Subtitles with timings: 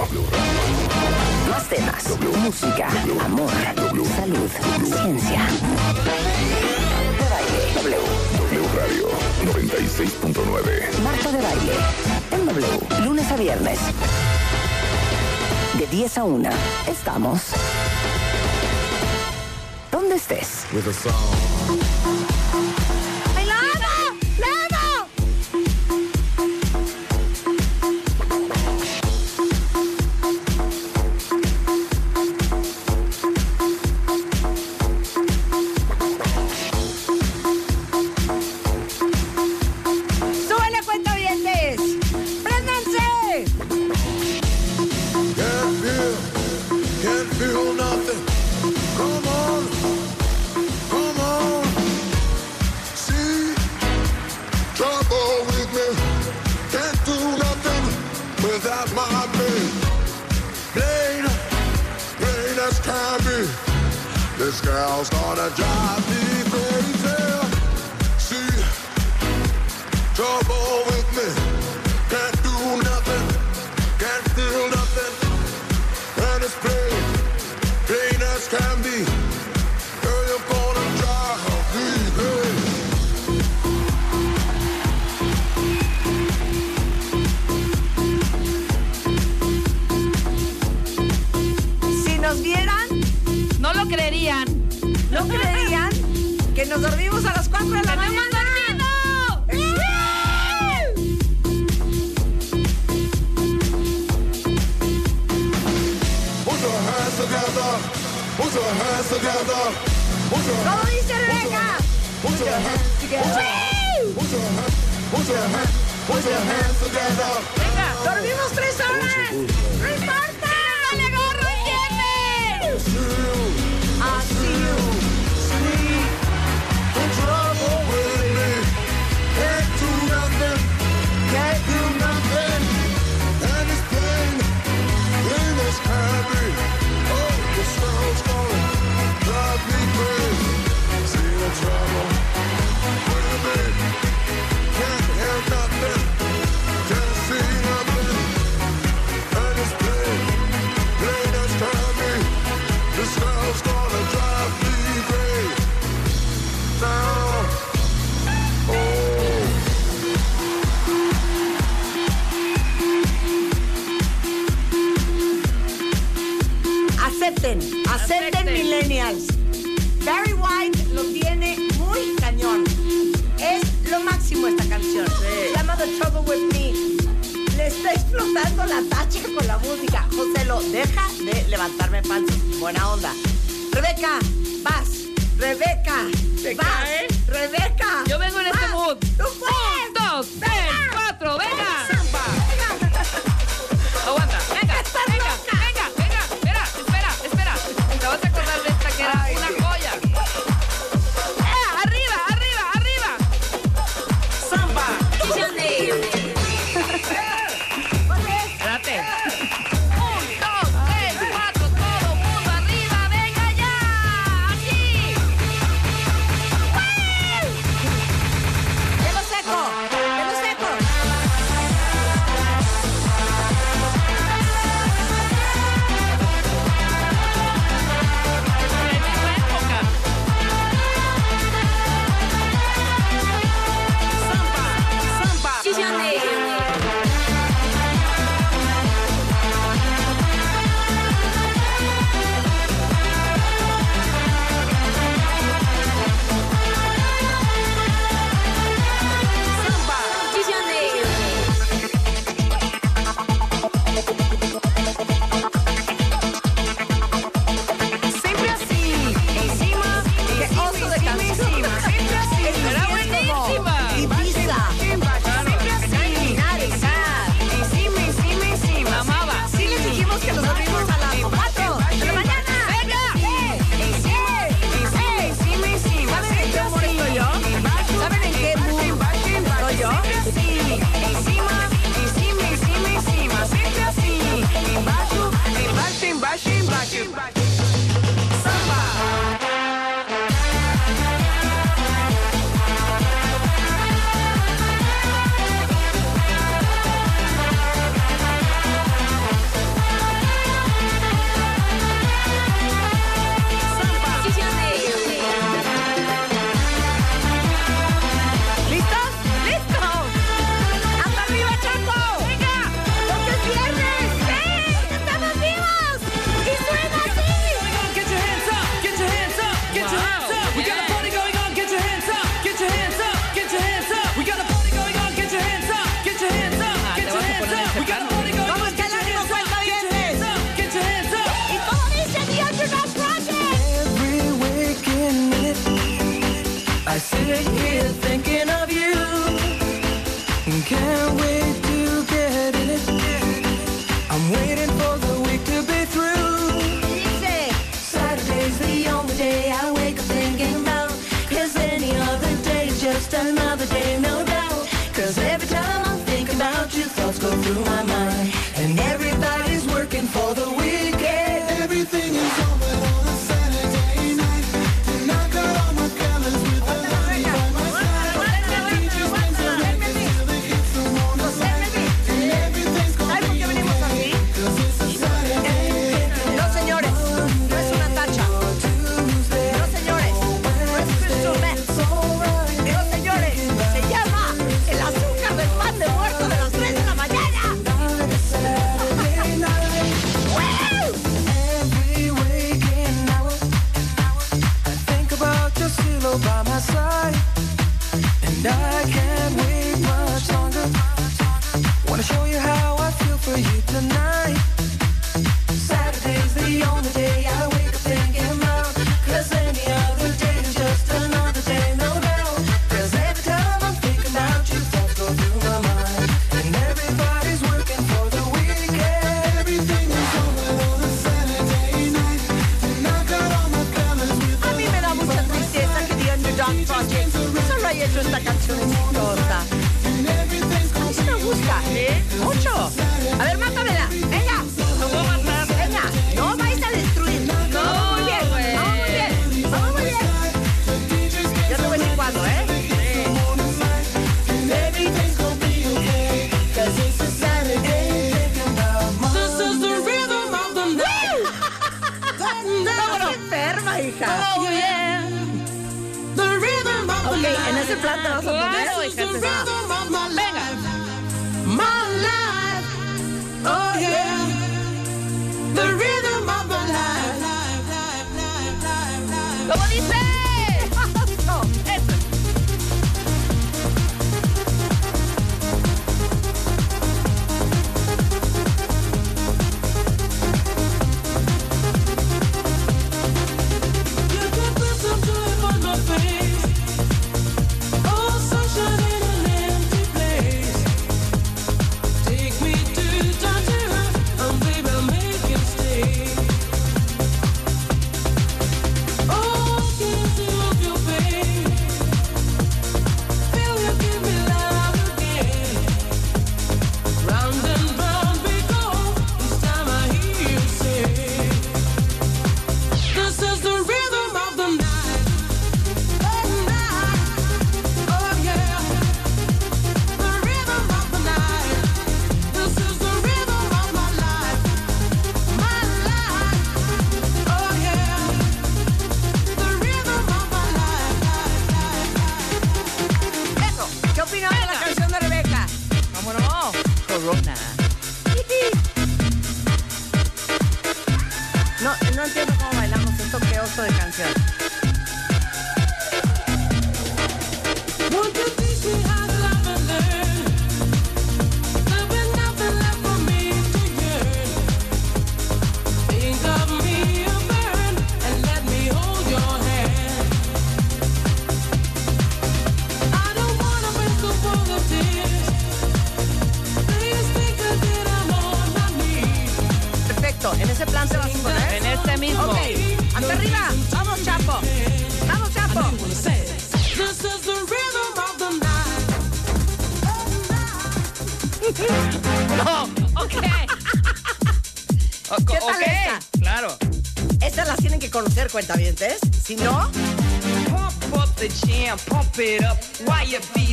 [0.00, 0.22] W Radio.
[0.22, 1.50] W.
[1.50, 2.04] Más temas,
[2.42, 2.88] música,
[3.22, 3.50] amor,
[4.16, 4.50] salud,
[4.82, 5.46] ciencia.
[7.18, 7.96] De baile, W.
[8.38, 9.08] W Radio
[9.44, 11.02] 96.9.
[11.02, 11.74] Marta de baile,
[12.30, 13.78] en W, lunes a viernes.
[15.78, 16.50] De 10 a 1,
[16.88, 17.40] estamos.
[19.92, 20.64] ¿Dónde estés?
[20.70, 20.94] ¡Súbele,
[96.70, 98.20] nos dormimos a las 4 de la mañana.
[106.44, 107.70] Put your hands together.
[108.36, 109.62] Put your hands together.
[110.30, 111.64] Put your ¿Cómo dice Rebeca?
[112.22, 113.00] Put your hands
[116.78, 117.59] together.
[177.90, 180.06] Está explotando la tacha con la música.
[180.14, 182.36] José, lo deja de levantarme falsos.
[182.58, 183.12] Buena onda.
[183.72, 184.18] Rebeca,
[184.62, 184.88] vas.
[185.38, 186.04] Rebeca,
[186.56, 186.66] vas.
[186.66, 187.06] cae.
[187.26, 188.04] Rebeca.
[188.06, 188.96] Yo vengo en este mood.
[188.98, 189.88] Tú puedes.
[189.88, 191.09] Un, dos, tres,
[340.62, 342.82] can't wait to get it.
[344.10, 347.20] I'm waiting for the week to be through.
[347.72, 350.90] Saturday's the only day I wake up thinking about.
[351.28, 354.66] Cause any other day's just another day, no doubt.
[354.92, 358.49] Cause every time I'm thinking about you, thoughts go through my mind.
[426.50, 428.79] Sorry, it's just a cartoon.
[459.00, 459.46] check this out.
[459.90, 460.60] My life.
[461.46, 462.66] my life,
[463.46, 464.26] oh yeah,
[465.54, 467.18] the rhythm of my life.
[469.48, 470.29] So what?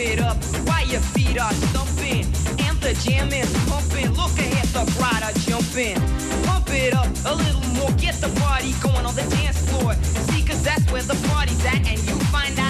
[0.00, 2.24] it up while your feet are thumping
[2.66, 4.10] and the jam is pumping.
[4.12, 5.96] Look ahead, the crowd are jumping.
[6.44, 9.94] Pump it up a little more, get the party going on the dance floor.
[9.94, 12.69] See, cause that's where the party's at, and you find out.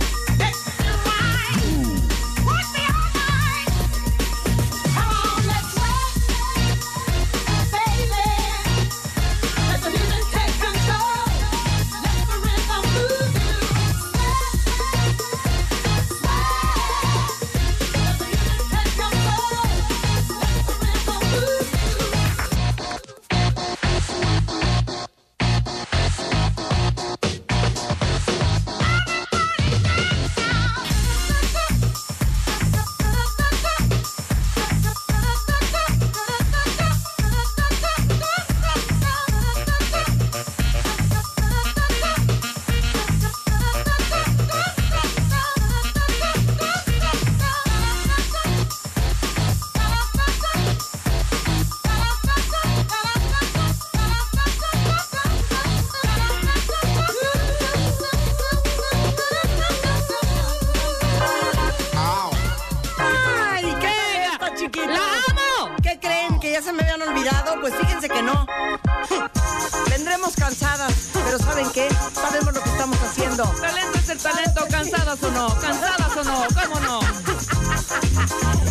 [76.23, 76.47] ¿Cómo no?
[76.53, 78.70] ¿Cómo no?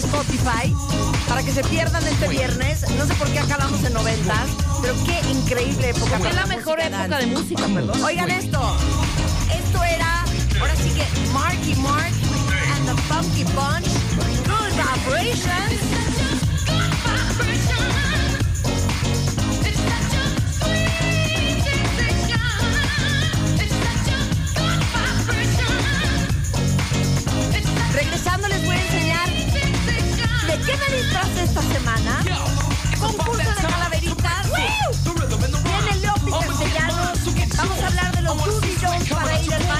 [0.00, 0.74] Spotify
[1.28, 2.88] para que se pierdan este viernes.
[2.96, 4.48] No sé por qué acabamos en noventas,
[4.80, 6.16] pero qué increíble época.
[6.28, 8.02] Es la mejor época de música, perdón.
[8.02, 8.76] Oigan esto.
[9.52, 10.24] Esto era,
[10.60, 12.12] ahora sí que Marky Mark
[12.74, 13.88] and the Funky Bunch.
[14.46, 16.19] Good vibrations.
[31.42, 32.22] Esta semana.
[33.00, 34.46] Concurso de calaveritas.
[34.52, 37.18] Viene Leopi Castellanos.
[37.56, 38.36] Vamos a hablar de los
[38.80, 39.79] Jones para ir al baño.